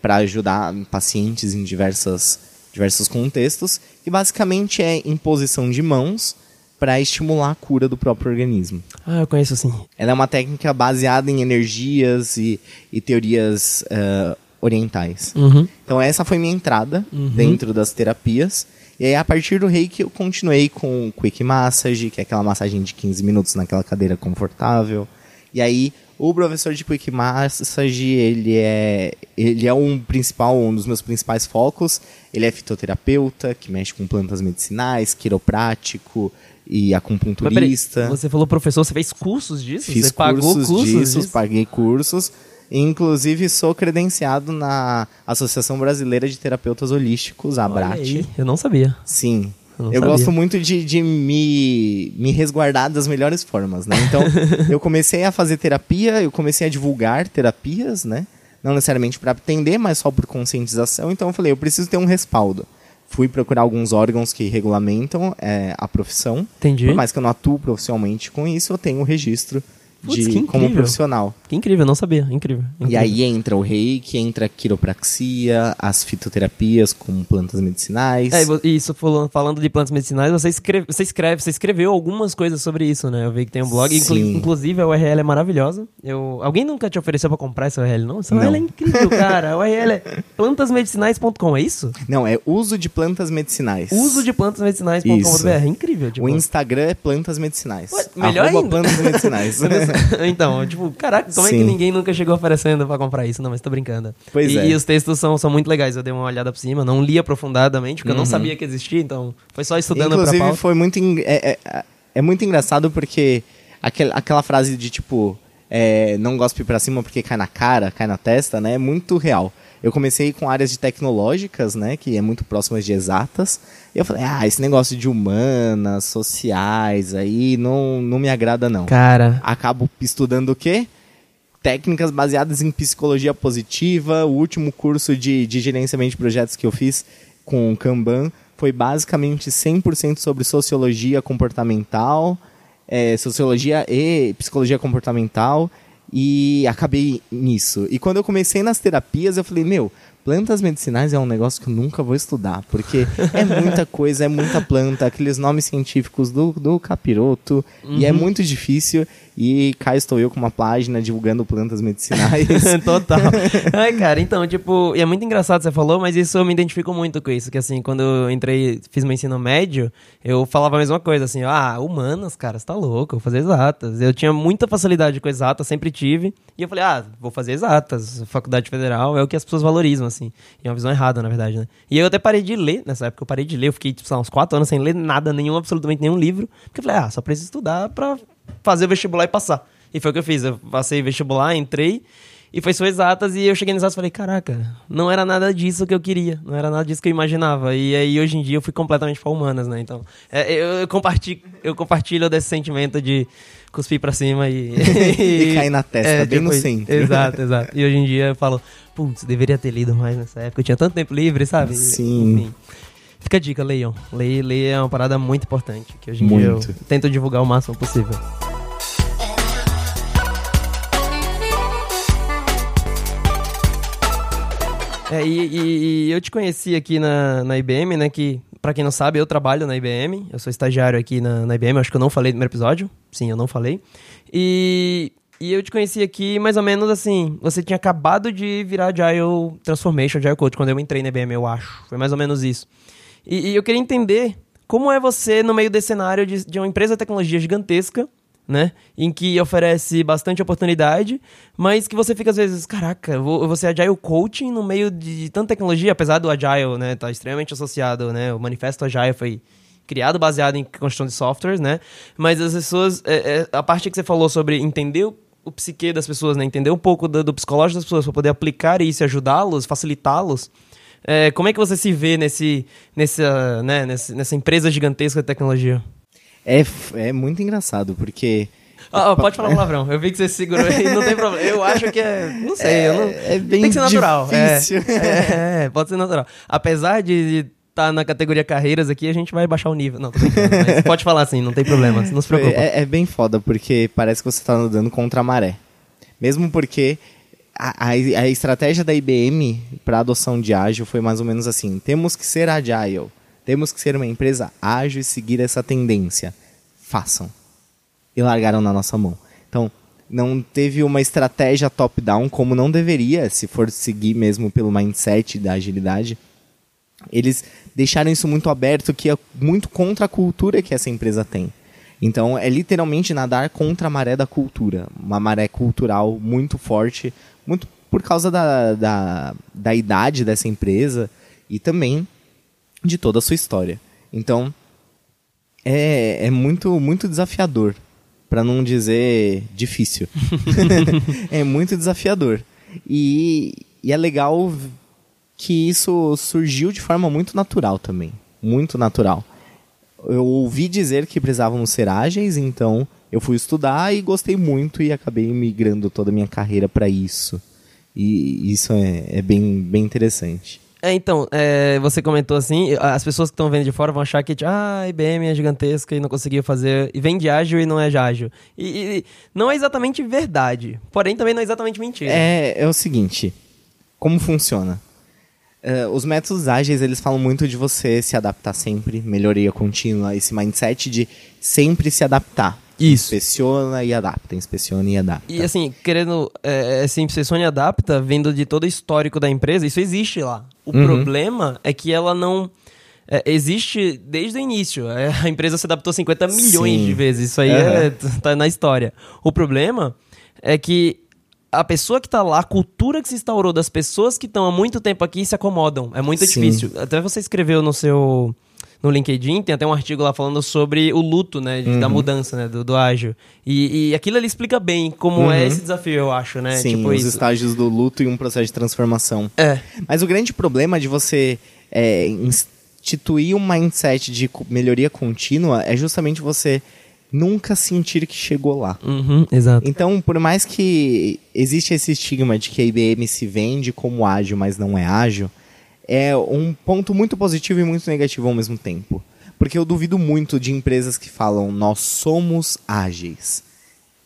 [0.00, 2.38] para ajudar pacientes em diversas,
[2.72, 3.80] diversos contextos.
[4.06, 6.34] E basicamente é imposição de mãos
[6.78, 8.82] para estimular a cura do próprio organismo.
[9.04, 9.72] Ah, eu conheço sim.
[9.96, 12.60] Ela é uma técnica baseada em energias e,
[12.92, 15.32] e teorias eh, orientais.
[15.34, 15.66] Uhum.
[15.84, 18.66] Então essa foi minha entrada dentro das terapias.
[18.98, 22.82] E aí a partir do reiki eu continuei com quick massage, que é aquela massagem
[22.82, 25.06] de 15 minutos naquela cadeira confortável.
[25.52, 30.84] E aí o professor de quick massage, ele é ele é um principal, um dos
[30.84, 32.00] meus principais focos.
[32.34, 36.32] Ele é fitoterapeuta, que mexe com plantas medicinais, quiroprático
[36.66, 38.08] e Mas peraí, acupunturista.
[38.08, 39.92] você falou professor, você fez cursos disso?
[39.92, 41.28] Fiz você pagou cursos, disso, disso?
[41.30, 42.32] paguei cursos.
[42.70, 48.94] Inclusive, sou credenciado na Associação Brasileira de Terapeutas Holísticos, a Olha aí, eu não sabia.
[49.04, 49.54] Sim.
[49.92, 53.96] Eu gosto muito de, de me, me resguardar das melhores formas, né?
[54.08, 54.22] Então,
[54.68, 58.26] eu comecei a fazer terapia, eu comecei a divulgar terapias, né?
[58.62, 61.12] Não necessariamente para atender, mas só por conscientização.
[61.12, 62.66] Então, eu falei, eu preciso ter um respaldo.
[63.08, 66.46] Fui procurar alguns órgãos que regulamentam é, a profissão.
[66.58, 66.86] Entendi.
[66.86, 69.62] Por mais que eu não atuo profissionalmente com isso, eu tenho o registro
[70.04, 71.34] Putz, de como profissional.
[71.48, 72.26] Que incrível, eu não sabia.
[72.30, 72.64] Incrível.
[72.80, 73.00] E incrível.
[73.00, 78.32] aí entra o reiki, entra a quiropraxia, as fitoterapias com plantas medicinais.
[78.32, 82.34] É, e e isso falando, de plantas medicinais, você escreve, você escreve, você escreveu algumas
[82.34, 83.24] coisas sobre isso, né?
[83.26, 84.36] Eu vi que tem um blog, Sim.
[84.36, 85.86] inclusive a URL é maravilhosa.
[86.02, 88.20] Eu, alguém nunca te ofereceu pra comprar essa URL, não?
[88.20, 88.42] Essa Não.
[88.42, 89.52] URL é incrível, cara.
[89.52, 91.90] A URL é plantasmedicinais.com, é isso?
[92.08, 93.90] Não, é uso de plantas medicinais.
[93.90, 95.20] Uso de plantasmedicinais.com.br.
[95.20, 95.48] Isso.
[95.48, 96.26] É incrível, tipo.
[96.26, 97.90] O Instagram é plantas medicinais.
[97.92, 98.70] Ué, melhor Arroba ainda.
[98.70, 99.60] plantas medicinais.
[100.26, 101.64] então, tipo, caraca, como é que Sim.
[101.64, 103.40] ninguém nunca chegou oferecendo pra comprar isso?
[103.42, 104.14] Não, mas tô brincando.
[104.32, 104.68] Pois e, é.
[104.68, 105.96] e os textos são, são muito legais.
[105.96, 108.26] Eu dei uma olhada por cima, não li aprofundadamente, porque eu não Uhum.
[108.26, 110.56] sabia que existia, então foi só estudando pra Inclusive, pauta.
[110.56, 110.98] foi muito.
[110.98, 113.42] en- É, é, é muito engraçado porque
[113.82, 115.38] aquel, aquela frase de tipo.
[115.70, 118.74] é, não gospe pra cima porque cai na cara, cai na testa, né?
[118.74, 119.52] É muito real.
[119.82, 121.96] Eu comecei com áreas de tecnológicas, né?
[121.96, 123.60] Que é muito próximas de exatas.
[123.94, 128.86] E eu falei, ah, esse negócio de humanas, sociais, aí não, não me agrada, não.
[128.86, 130.86] Cara, acabo estudando o quê?
[131.62, 134.24] Técnicas baseadas em psicologia positiva.
[134.24, 137.04] O último curso de, de gerenciamento de projetos que eu fiz
[137.44, 142.36] com o Kanban foi basicamente 100% sobre sociologia comportamental,
[142.88, 145.70] é, sociologia e psicologia comportamental.
[146.12, 147.86] E acabei nisso.
[147.90, 149.92] E quando eu comecei nas terapias, eu falei, meu,
[150.24, 154.28] plantas medicinais é um negócio que eu nunca vou estudar, porque é muita coisa, é
[154.28, 159.06] muita planta, aqueles nomes científicos do, do capiroto, e é muito difícil.
[159.40, 162.48] E cá estou eu com uma página divulgando plantas medicinais.
[162.84, 163.20] Total.
[163.72, 166.92] Ai, cara, então, tipo, e é muito engraçado você falou, mas isso eu me identifico
[166.92, 169.92] muito com isso, que assim, quando eu entrei, fiz meu ensino médio,
[170.24, 174.00] eu falava a mesma coisa, assim, ah, humanas, cara, você tá louco, vou fazer exatas.
[174.00, 178.24] Eu tinha muita facilidade com exatas, sempre tive, e eu falei, ah, vou fazer exatas,
[178.26, 180.32] faculdade federal é o que as pessoas valorizam, assim,
[180.64, 181.68] e é uma visão errada, na verdade, né?
[181.88, 184.08] E eu até parei de ler, nessa época eu parei de ler, eu fiquei, tipo,
[184.08, 186.98] sei lá, uns quatro anos sem ler nada, nenhum, absolutamente nenhum livro, porque eu falei,
[186.98, 188.18] ah, só preciso estudar pra
[188.62, 189.66] fazer o vestibular e passar.
[189.92, 190.44] E foi o que eu fiz.
[190.44, 192.02] Eu passei vestibular, entrei
[192.52, 193.34] e foi só exatas.
[193.34, 196.40] E eu cheguei nas exatas e falei: Caraca, não era nada disso que eu queria.
[196.44, 197.74] Não era nada disso que eu imaginava.
[197.74, 199.80] E aí hoje em dia eu fui completamente pra humanas, né?
[199.80, 203.26] Então é, eu, eu compartilho, eu compartilho desse sentimento de
[203.72, 204.74] cuspir pra cima e.
[205.18, 206.94] E cair na testa, bem no centro.
[206.94, 207.78] Exato, exato.
[207.78, 208.60] E hoje em dia eu falo:
[208.94, 210.60] Putz, deveria ter lido mais nessa época.
[210.60, 211.74] Eu tinha tanto tempo livre, sabe?
[211.74, 212.32] Sim.
[212.32, 212.54] Enfim.
[213.20, 213.94] Fica a dica, leiam.
[214.12, 216.74] Ler, ler é uma parada muito importante, que hoje em dia eu Muito.
[216.86, 218.14] tento divulgar o máximo possível.
[225.10, 228.10] É, e, e- e eu te conheci aqui na, na IBM, né?
[228.10, 230.26] Que, pra quem não sabe, eu trabalho na IBM.
[230.30, 231.78] Eu sou estagiário aqui na, na IBM.
[231.78, 232.90] Acho que eu não falei no primeiro episódio.
[233.10, 233.80] Sim, eu não falei.
[234.30, 237.38] E, e eu te conheci aqui mais ou menos assim.
[237.40, 241.46] Você tinha acabado de virar Agile Transformation, Agile Coach, quando eu entrei na IBM, eu
[241.46, 241.84] acho.
[241.88, 242.66] Foi mais ou menos isso.
[243.26, 246.66] E, e eu queria entender como é você no meio desse cenário de, de uma
[246.66, 248.08] empresa de tecnologia gigantesca,
[248.46, 248.72] né?
[248.96, 251.20] Em que oferece bastante oportunidade,
[251.56, 255.24] mas que você fica às vezes, caraca, vou, vou ser Agile Coaching no meio de,
[255.24, 256.96] de tanta tecnologia, apesar do Agile, né?
[256.96, 258.32] Tá extremamente associado, né?
[258.32, 259.42] O manifesto Agile foi
[259.86, 261.80] criado baseado em construção de softwares, né?
[262.16, 265.92] Mas as pessoas, é, é, a parte que você falou sobre entender o, o psique
[265.92, 266.44] das pessoas, né?
[266.44, 270.50] Entender um pouco do, do psicológico das pessoas para poder aplicar isso, e ajudá-los, facilitá-los.
[271.06, 275.26] É, como é que você se vê nesse, nessa, né, nesse- nessa empresa gigantesca de
[275.26, 275.82] tecnologia?
[276.44, 278.48] É, é muito engraçado, porque
[278.92, 279.90] Ah, pode falar palavrão.
[279.90, 281.46] Eu vi que você segurou aí, não tem problema.
[281.46, 282.26] Eu acho que é.
[282.42, 283.02] Não sei, É, não.
[283.02, 284.28] é bem tem que ser natural.
[284.32, 284.54] é.
[284.54, 284.78] difícil.
[284.88, 286.26] É, é, pode ser natural.
[286.48, 290.00] Apesar de estar na categoria carreiras aqui, a gente vai baixar o nível.
[290.00, 292.02] Não, tô brincando, mas pode falar assim, não tem problema.
[292.10, 292.50] Não se preocupa.
[292.58, 295.54] É, é bem foda, porque parece que você tá nadando contra a maré.
[296.20, 296.96] Mesmo porque
[297.58, 302.14] a, a, estratégia da IBM para adoção de ágil foi mais ou menos assim: temos
[302.14, 303.08] que ser agile,
[303.44, 306.32] temos que ser uma empresa ágil e seguir essa tendência.
[306.80, 307.28] Façam.
[308.16, 309.18] E largaram na nossa mão.
[309.48, 309.70] Então,
[310.08, 315.52] não teve uma estratégia top-down como não deveria, se for seguir mesmo pelo mindset da
[315.52, 316.16] agilidade.
[317.12, 317.44] Eles
[317.74, 321.52] deixaram isso muito aberto, que é muito contra a cultura que essa empresa tem.
[322.00, 324.86] Então, é literalmente nadar contra a maré da cultura.
[324.98, 327.12] Uma maré cultural muito forte,
[327.48, 331.08] muito por causa da, da, da idade dessa empresa
[331.48, 332.06] e também
[332.84, 333.80] de toda a sua história.
[334.12, 334.52] Então,
[335.64, 337.74] é, é muito, muito desafiador,
[338.28, 340.06] para não dizer difícil.
[341.32, 342.42] é muito desafiador.
[342.86, 344.52] E, e é legal
[345.34, 348.12] que isso surgiu de forma muito natural também.
[348.42, 349.24] Muito natural.
[350.06, 354.92] Eu ouvi dizer que precisávamos ser ágeis, então eu fui estudar e gostei muito e
[354.92, 357.40] acabei migrando toda a minha carreira para isso.
[357.94, 360.60] E isso é, é bem, bem interessante.
[360.80, 364.22] É, então, é, você comentou assim, as pessoas que estão vendo de fora vão achar
[364.22, 367.58] que, tipo, ah, a IBM é gigantesca e não conseguiu fazer, e vem de ágil
[367.58, 368.30] e não é de ágil.
[368.56, 372.12] E, e não é exatamente verdade, porém também não é exatamente mentira.
[372.12, 373.34] É, é o seguinte,
[373.98, 374.80] como funciona?
[375.64, 380.32] Uh, os métodos ágeis, eles falam muito de você se adaptar sempre, melhoria contínua, esse
[380.32, 381.08] mindset de
[381.40, 382.56] sempre se adaptar.
[382.78, 383.14] Isso.
[383.14, 385.32] Inspeciona e adapta, inspeciona e adapta.
[385.32, 389.66] E assim, querendo, é, esse inspeciona e adapta, vendo de todo o histórico da empresa,
[389.66, 390.44] isso existe lá.
[390.64, 390.86] O Uhum.
[390.86, 392.50] problema é que ela não...
[393.10, 394.88] é, existe desde o início.
[394.90, 396.86] É, a empresa se adaptou 50 milhões Sim.
[396.86, 397.30] de vezes.
[397.30, 397.90] Isso aí é,
[398.22, 398.92] tá na história.
[399.24, 399.94] O problema
[400.42, 401.00] é que
[401.50, 404.52] a pessoa que tá lá, a cultura que se instaurou das pessoas que estão há
[404.52, 405.90] muito tempo aqui se acomodam.
[405.94, 406.42] É muito Sim.
[406.42, 406.70] difícil.
[406.76, 408.36] Até você escreveu no seu
[408.82, 411.80] no LinkedIn, tem até um artigo lá falando sobre o luto, né, de- Uhum.
[411.80, 413.14] da mudança, né, do, do ágil.
[413.44, 416.54] E, e aquilo ele explica bem como é esse desafio, eu acho, né?
[416.56, 416.62] Uhum.
[416.62, 417.08] Sim, tipo os isso.
[417.08, 419.28] estágios do luto e um processo de transformação.
[419.36, 419.58] É.
[419.86, 421.38] Mas o grande problema de você
[421.72, 422.06] é,
[422.80, 426.62] instituir um mindset de melhoria contínua é justamente você
[427.12, 428.78] nunca sentir que chegou lá.
[428.84, 429.68] Uhum, exato.
[429.68, 434.36] Então, por mais que existe esse estigma de que a IBM se vende como ágil,
[434.36, 435.30] mas não é ágil,
[435.88, 439.02] é um ponto muito positivo e muito negativo ao mesmo tempo.
[439.38, 443.42] Porque eu duvido muito de empresas que falam nós somos ágeis.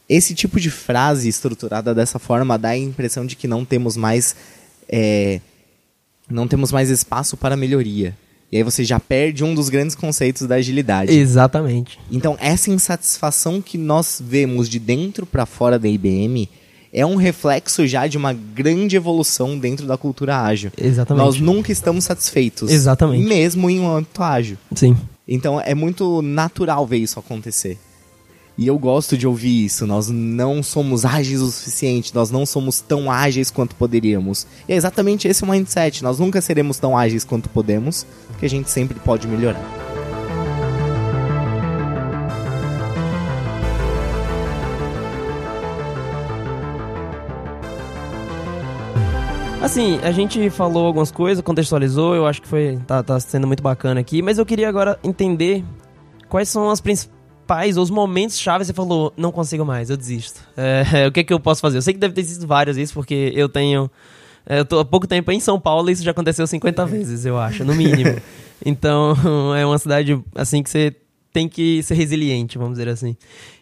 [0.08, 4.36] Esse tipo de frase estruturada dessa forma dá a impressão de que não temos mais
[4.88, 5.40] é,
[6.30, 8.16] não temos mais espaço para melhoria.
[8.50, 11.10] E aí você já perde um dos grandes conceitos da agilidade.
[11.10, 11.98] Exatamente.
[12.10, 16.46] Então, essa insatisfação que nós vemos de dentro para fora da IBM
[16.92, 20.70] é um reflexo já de uma grande evolução dentro da cultura ágil.
[20.76, 21.24] Exatamente.
[21.24, 22.70] Nós nunca estamos satisfeitos.
[22.70, 23.26] Exatamente.
[23.26, 24.58] Mesmo em um âmbito ágil.
[24.74, 24.96] Sim.
[25.26, 27.78] Então, é muito natural ver isso acontecer.
[28.58, 29.86] E eu gosto de ouvir isso.
[29.86, 34.46] Nós não somos ágeis o suficiente, nós não somos tão ágeis quanto poderíamos.
[34.68, 36.02] E é exatamente esse o mindset.
[36.02, 39.91] Nós nunca seremos tão ágeis quanto podemos, porque a gente sempre pode melhorar.
[49.62, 53.62] Assim, a gente falou algumas coisas, contextualizou, eu acho que foi tá, tá sendo muito
[53.62, 55.64] bacana aqui, mas eu queria agora entender
[56.28, 60.40] quais são as principais, os momentos chaves você falou, não consigo mais, eu desisto.
[60.56, 61.78] É, o que que eu posso fazer?
[61.78, 63.88] Eu sei que deve ter sido várias vezes, porque eu tenho...
[64.44, 67.24] é, Eu tô há pouco tempo em São Paulo e isso já aconteceu 50 vezes,
[67.24, 68.20] eu acho, no mínimo.
[68.64, 69.16] Então,
[69.58, 70.94] é uma cidade, assim, que você
[71.32, 73.16] tem que ser resiliente, vamos dizer assim.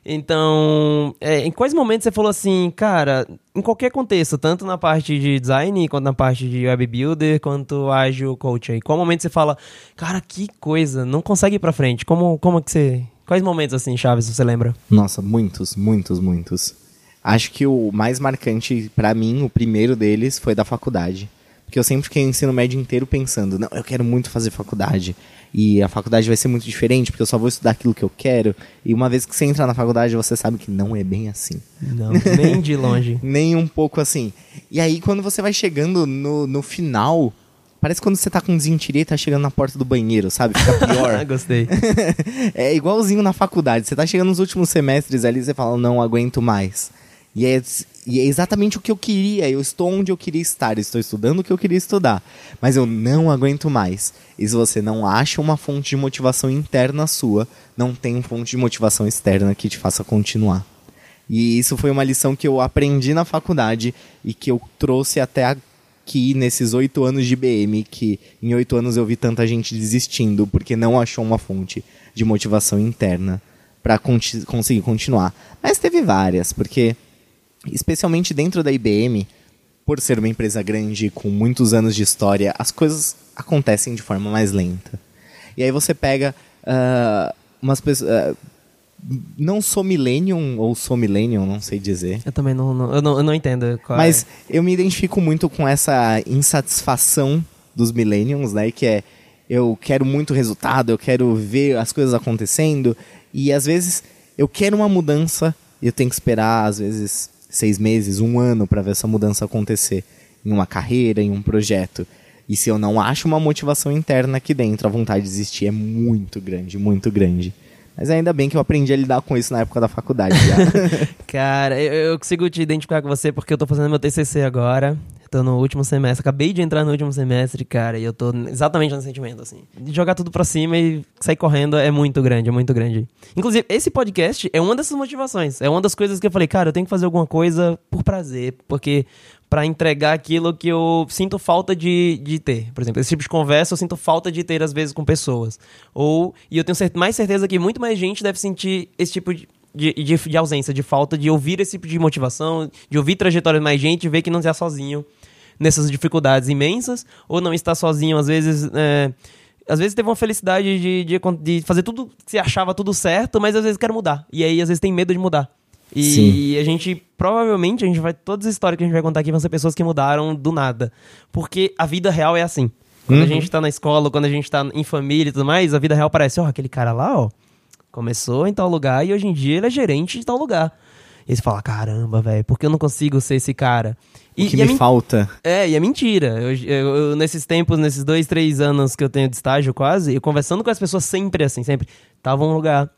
[0.05, 5.19] Então, é, em quais momentos você falou assim, cara, em qualquer contexto, tanto na parte
[5.19, 9.29] de design, quanto na parte de web builder, quanto ágil coach aí, qual momento você
[9.29, 9.57] fala,
[9.97, 12.05] cara, que coisa, não consegue ir pra frente?
[12.05, 13.03] Como, como é que você...
[13.27, 14.75] Quais momentos, assim, Chaves, você lembra?
[14.91, 16.75] Nossa, muitos, muitos, muitos.
[17.23, 21.31] Acho que o mais marcante pra mim, o primeiro deles, foi da faculdade.
[21.71, 25.15] Porque eu sempre fiquei o ensino médio inteiro pensando, não, eu quero muito fazer faculdade.
[25.55, 28.11] E a faculdade vai ser muito diferente, porque eu só vou estudar aquilo que eu
[28.17, 28.57] quero.
[28.85, 31.63] E uma vez que você entra na faculdade, você sabe que não é bem assim.
[31.81, 33.19] Não, nem de longe.
[33.23, 34.33] Nem um pouco assim.
[34.69, 37.33] E aí, quando você vai chegando no, no final,
[37.81, 40.59] parece quando você tá com desinteria e tá chegando na porta do banheiro, sabe?
[40.59, 41.23] Fica pior.
[41.25, 41.69] Gostei.
[42.53, 43.87] é igualzinho na faculdade.
[43.87, 46.91] Você tá chegando nos últimos semestres ali, você fala, não aguento mais.
[47.35, 47.63] E é,
[48.07, 49.49] e é exatamente o que eu queria.
[49.49, 50.79] Eu estou onde eu queria estar.
[50.79, 52.23] Estou estudando o que eu queria estudar.
[52.61, 54.13] Mas eu não aguento mais.
[54.39, 58.57] E se você não acha uma fonte de motivação interna sua, não tem fonte de
[58.57, 60.67] motivação externa que te faça continuar.
[61.29, 65.45] E isso foi uma lição que eu aprendi na faculdade e que eu trouxe até
[65.45, 70.45] aqui nesses oito anos de BM, que em oito anos eu vi tanta gente desistindo
[70.45, 73.41] porque não achou uma fonte de motivação interna
[73.81, 75.33] para conseguir continuar.
[75.63, 76.97] Mas teve várias, porque
[77.67, 79.27] especialmente dentro da IBM,
[79.85, 84.31] por ser uma empresa grande com muitos anos de história, as coisas acontecem de forma
[84.31, 84.99] mais lenta.
[85.57, 88.33] E aí você pega uh, umas pessoas.
[88.33, 88.37] Uh,
[89.37, 92.21] não sou millennium ou sou millennium, não sei dizer.
[92.25, 93.81] Eu também não, não eu, não, eu não entendo.
[93.89, 94.59] Mas é.
[94.59, 97.45] eu me identifico muito com essa insatisfação
[97.75, 98.71] dos millenniums, né?
[98.71, 99.05] Que é
[99.49, 102.97] eu quero muito resultado, eu quero ver as coisas acontecendo
[103.35, 104.05] e às vezes
[104.39, 108.67] eu quero uma mudança e eu tenho que esperar às vezes seis meses, um ano
[108.67, 110.05] para ver essa mudança acontecer
[110.45, 112.07] em uma carreira, em um projeto.
[112.49, 115.71] E se eu não acho uma motivação interna aqui dentro, a vontade de desistir é
[115.71, 117.53] muito grande, muito grande.
[117.97, 120.35] Mas ainda bem que eu aprendi a lidar com isso na época da faculdade.
[121.29, 124.97] Cara, eu, eu, consigo te identificar com você porque eu tô fazendo meu TCC agora.
[125.31, 128.93] Tô no último semestre, acabei de entrar no último semestre, cara, e eu tô exatamente
[128.93, 129.63] nesse sentimento, assim.
[129.81, 133.07] De jogar tudo pra cima e sair correndo é muito grande, é muito grande.
[133.37, 135.61] Inclusive, esse podcast é uma dessas motivações.
[135.61, 138.03] É uma das coisas que eu falei, cara, eu tenho que fazer alguma coisa por
[138.03, 139.07] prazer, porque
[139.49, 142.73] para entregar aquilo que eu sinto falta de, de ter.
[142.73, 145.61] Por exemplo, esse tipo de conversa eu sinto falta de ter às vezes com pessoas.
[145.95, 149.49] Ou, e eu tenho mais certeza que muito mais gente deve sentir esse tipo de,
[149.73, 153.63] de, de, de, ausência, de falta de ouvir esse tipo de motivação, de ouvir trajetórias
[153.63, 155.05] mais gente, ver que não está sozinho
[155.61, 158.71] nessas dificuldades imensas, ou não está sozinho, às vezes.
[158.73, 159.13] É,
[159.69, 163.41] às vezes teve uma felicidade de, de, de, fazer tudo que se achava tudo certo,
[163.41, 164.27] mas às vezes quer mudar.
[164.33, 165.49] E aí, às vezes, tem medo de mudar.
[165.95, 166.57] E, Sim.
[166.59, 168.13] a gente, provavelmente, a gente vai.
[168.13, 170.51] Todas as histórias que a gente vai contar aqui vão ser pessoas que mudaram do
[170.51, 170.93] nada.
[171.31, 172.71] Porque a vida real é assim.
[173.07, 173.25] Quando uhum.
[173.25, 175.79] a gente tá na escola, quando a gente tá em família e tudo mais, a
[175.79, 177.29] vida real parece, ó, oh, aquele cara lá, ó,
[177.91, 180.73] começou em tal lugar e hoje em dia ele é gerente de tal lugar.
[181.31, 183.97] E você fala, caramba, velho, por que eu não consigo ser esse cara?
[184.37, 185.31] E, o que me é falta.
[185.45, 186.41] É, e é mentira.
[186.41, 190.13] Eu, eu, eu, nesses tempos, nesses dois, três anos que eu tenho de estágio quase,
[190.13, 191.87] eu conversando com as pessoas sempre assim, sempre.
[192.21, 192.91] Tava um lugar.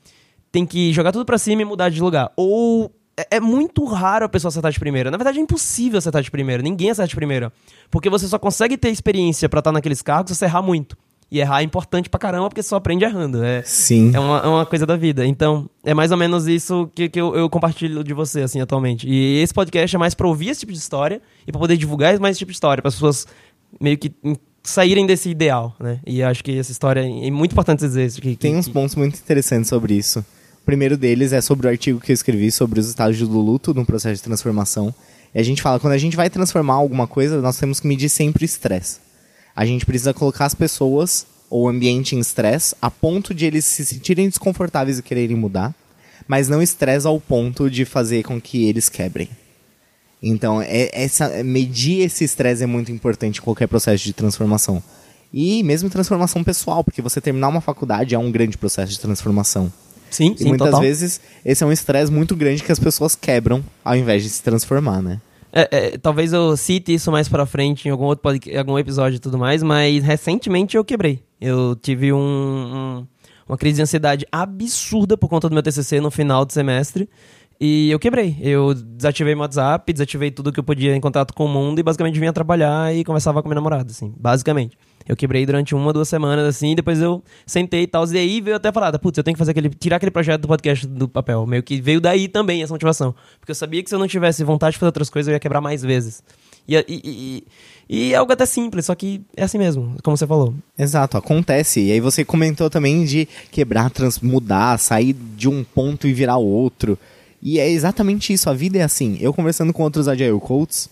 [0.50, 2.32] Tem que jogar tudo pra cima e mudar de lugar.
[2.34, 5.10] Ou é, é muito raro a pessoa acertar de primeira.
[5.10, 6.62] Na verdade, é impossível acertar de primeira.
[6.62, 7.52] Ninguém acerta de primeira.
[7.90, 10.96] Porque você só consegue ter experiência para estar naqueles cargos se você errar muito.
[11.32, 13.42] E errar é importante pra caramba, porque você só aprende errando.
[13.42, 14.10] É, Sim.
[14.14, 15.24] É uma, é uma coisa da vida.
[15.24, 19.08] Então, é mais ou menos isso que, que eu, eu, compartilho de você, assim, atualmente.
[19.08, 22.20] E esse podcast é mais pra ouvir esse tipo de história e pra poder divulgar
[22.20, 23.26] mais esse tipo de história, para as pessoas
[23.80, 24.12] meio que
[24.62, 26.00] saírem desse ideal, né?
[26.06, 28.20] E acho que essa história é muito importante dizer isso.
[28.20, 30.18] Que, Tem que, uns pontos muito interessantes sobre isso.
[30.60, 33.72] O primeiro deles é sobre o artigo que eu escrevi sobre os estágios do luto
[33.72, 34.94] no processo de transformação.
[35.34, 38.10] E a gente fala, quando a gente vai transformar alguma coisa, nós temos que medir
[38.10, 39.00] sempre o estresse.
[39.54, 43.84] A gente precisa colocar as pessoas ou ambiente em estresse a ponto de eles se
[43.84, 45.74] sentirem desconfortáveis e quererem mudar,
[46.26, 49.28] mas não estresse ao ponto de fazer com que eles quebrem.
[50.22, 54.82] Então, é, essa, medir esse estresse é muito importante em qualquer processo de transformação.
[55.32, 59.72] E mesmo transformação pessoal, porque você terminar uma faculdade é um grande processo de transformação.
[60.10, 60.80] Sim, e sim, muitas total.
[60.80, 64.42] vezes esse é um estresse muito grande que as pessoas quebram ao invés de se
[64.42, 65.20] transformar, né?
[65.52, 69.16] É, é, talvez eu cite isso mais pra frente em algum outro podcast, algum episódio
[69.16, 71.22] e tudo mais, mas recentemente eu quebrei.
[71.38, 73.06] Eu tive um, um,
[73.46, 77.08] uma crise de ansiedade absurda por conta do meu TCC no final do semestre.
[77.60, 78.36] E eu quebrei.
[78.40, 81.82] Eu desativei meu WhatsApp, desativei tudo que eu podia em contato com o mundo e
[81.82, 84.76] basicamente vinha trabalhar e conversava com minha namorada, assim, basicamente.
[85.08, 88.04] Eu quebrei durante uma, duas semanas, assim, depois eu sentei e tal.
[88.12, 89.68] E aí veio até a parada, putz, eu tenho que fazer aquele.
[89.70, 91.46] tirar aquele projeto do podcast do papel.
[91.46, 93.14] Meio que veio daí também essa motivação.
[93.38, 95.40] Porque eu sabia que se eu não tivesse vontade de fazer outras coisas, eu ia
[95.40, 96.22] quebrar mais vezes.
[96.66, 97.44] E, e, e,
[97.88, 100.54] e é algo até simples, só que é assim mesmo, como você falou.
[100.78, 101.80] Exato, acontece.
[101.80, 106.36] E aí você comentou também de quebrar, trans, mudar, sair de um ponto e virar
[106.36, 106.98] outro.
[107.42, 109.18] E é exatamente isso, a vida é assim.
[109.20, 110.88] Eu conversando com outros Agile Coaches,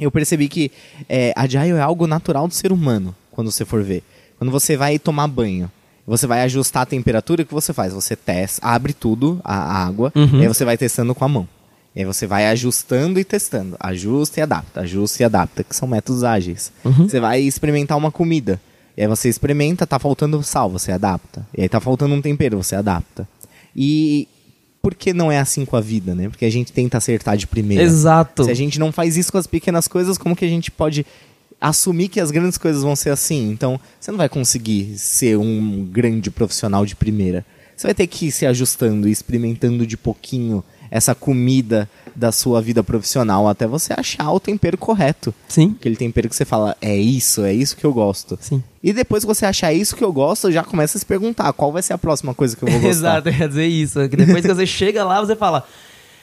[0.00, 0.70] eu percebi que
[1.08, 4.02] é, Agile é algo natural do ser humano, quando você for ver.
[4.38, 5.70] Quando você vai tomar banho,
[6.06, 7.92] você vai ajustar a temperatura, o que você faz?
[7.92, 10.38] Você testa, abre tudo, a, água, uhum.
[10.38, 11.48] e aí você vai testando com a mão.
[11.94, 13.76] E aí você vai ajustando e testando.
[13.80, 16.72] Ajusta e adapta, ajusta e adapta, que são métodos ágeis.
[16.84, 17.08] Uhum.
[17.08, 18.60] Você vai experimentar uma comida.
[18.96, 21.46] E aí você experimenta, tá faltando sal, você adapta.
[21.56, 23.28] E aí tá faltando um tempero, você adapta.
[23.74, 24.28] E
[24.80, 26.28] por que não é assim com a vida, né?
[26.28, 27.82] Porque a gente tenta acertar de primeira.
[27.82, 28.44] Exato.
[28.44, 31.04] Se a gente não faz isso com as pequenas coisas, como que a gente pode
[31.60, 33.50] assumir que as grandes coisas vão ser assim?
[33.50, 37.44] Então, você não vai conseguir ser um grande profissional de primeira.
[37.76, 42.60] Você vai ter que ir se ajustando e experimentando de pouquinho essa comida da sua
[42.60, 45.32] vida profissional até você achar o tempero correto.
[45.46, 45.76] Sim.
[45.78, 48.38] Aquele tempero que você fala, é isso, é isso que eu gosto.
[48.40, 48.62] Sim.
[48.82, 51.72] E depois que você achar isso que eu gosto, já começa a se perguntar qual
[51.72, 53.18] vai ser a próxima coisa que eu vou gostar.
[53.22, 54.08] Exato, quer dizer isso.
[54.08, 55.64] Que depois que você chega lá, você fala.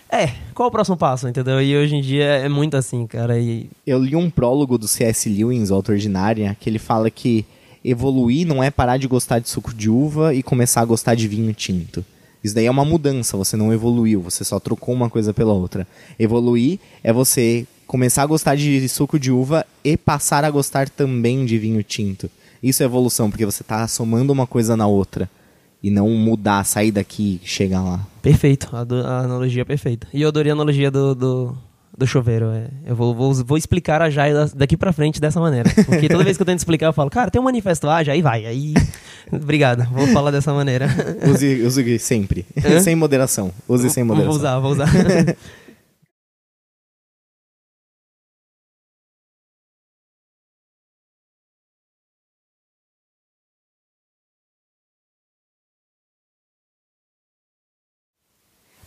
[0.10, 1.62] É, qual o próximo passo, entendeu?
[1.62, 3.39] E hoje em dia é muito assim, cara.
[3.39, 5.28] E Eu li um prólogo do C.S.
[5.28, 7.45] Lewis, Auto Ordinária, que ele fala que
[7.84, 11.28] evoluir não é parar de gostar de suco de uva e começar a gostar de
[11.28, 12.06] vinho tinto.
[12.45, 15.88] Isso daí é uma mudança, você não evoluiu, você só trocou uma coisa pela outra.
[16.19, 21.43] Evoluir é você começar a gostar de suco de uva e passar a gostar também
[21.43, 22.29] de vinho tinto.
[22.62, 25.27] Isso é evolução, porque você está somando uma coisa na outra.
[25.84, 28.08] E não mudar, sair daqui e chegar lá.
[28.21, 30.08] perfeito, a, do- a analogia é perfeita.
[30.13, 31.58] E eu adorei a analogia do, do,
[31.97, 32.47] do chuveiro.
[32.51, 32.67] É.
[32.86, 35.69] Eu vou, vou, vou explicar a Jai da- daqui pra frente dessa maneira.
[35.86, 38.21] Porque toda vez que eu tento explicar, eu falo, cara, tem um manifesto lá, Jai,
[38.21, 38.45] vai.
[38.45, 38.73] Aí.
[39.31, 40.88] Obrigado, vou falar dessa maneira.
[41.29, 42.45] Use, use sempre.
[42.63, 42.79] Hã?
[42.79, 43.51] sem moderação.
[43.67, 44.39] Use sem Vou moderação.
[44.39, 44.88] usar, vou usar.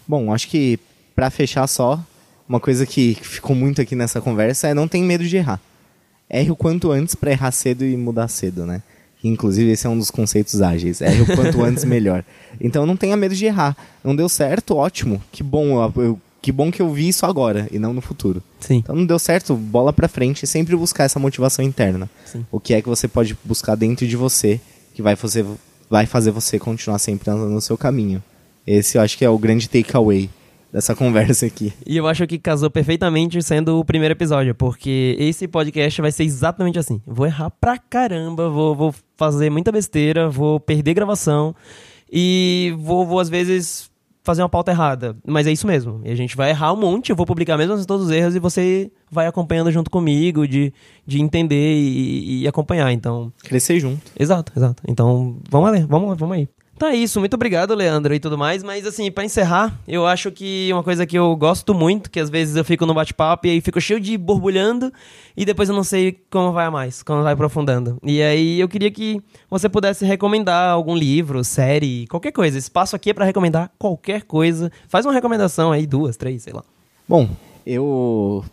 [0.06, 0.78] Bom, acho que
[1.14, 2.02] pra fechar só,
[2.48, 5.60] uma coisa que ficou muito aqui nessa conversa é não tem medo de errar.
[6.30, 8.82] Erre o quanto antes pra errar cedo e mudar cedo, né?
[9.24, 11.00] Inclusive, esse é um dos conceitos ágeis.
[11.00, 12.24] Erre o quanto antes melhor.
[12.60, 13.76] Então não tenha medo de errar.
[14.04, 15.20] Não deu certo, ótimo.
[15.32, 18.40] Que bom, eu- eu- que bom que eu vi isso agora e não no futuro.
[18.60, 18.76] Sim.
[18.76, 22.08] Então não deu certo, bola pra frente e sempre buscar essa motivação interna.
[22.24, 22.46] Sim.
[22.52, 24.60] O que é que você pode buscar dentro de você
[24.94, 25.44] que vai fazer,
[25.90, 28.22] vai fazer você continuar sempre andando no seu caminho.
[28.66, 30.30] Esse eu acho que é o grande takeaway
[30.72, 31.72] dessa conversa aqui.
[31.86, 36.24] E eu acho que casou perfeitamente sendo o primeiro episódio, porque esse podcast vai ser
[36.24, 37.00] exatamente assim.
[37.06, 41.54] Vou errar pra caramba, vou, vou fazer muita besteira, vou perder gravação
[42.10, 43.90] e vou, vou às vezes
[44.28, 45.16] fazer uma pauta errada.
[45.26, 46.02] Mas é isso mesmo.
[46.04, 48.36] E a gente vai errar um monte, eu vou publicar mesmo assim todos os erros
[48.36, 50.72] e você vai acompanhando junto comigo, de,
[51.06, 52.92] de entender e, e acompanhar.
[52.92, 54.02] Então, Crescer junto.
[54.18, 54.82] Exato, exato.
[54.86, 56.48] Então, vamos lá, vamos lá, vamos aí.
[56.78, 58.62] Tá isso, muito obrigado, Leandro, e tudo mais.
[58.62, 62.30] Mas, assim, pra encerrar, eu acho que uma coisa que eu gosto muito, que às
[62.30, 64.92] vezes eu fico no bate-papo e aí fico cheio de borbulhando
[65.36, 67.98] e depois eu não sei como vai a mais, como vai aprofundando.
[68.04, 72.56] E aí eu queria que você pudesse recomendar algum livro, série, qualquer coisa.
[72.56, 74.70] Espaço aqui é pra recomendar qualquer coisa.
[74.88, 76.62] Faz uma recomendação aí, duas, três, sei lá.
[77.08, 77.28] Bom,
[77.66, 78.44] eu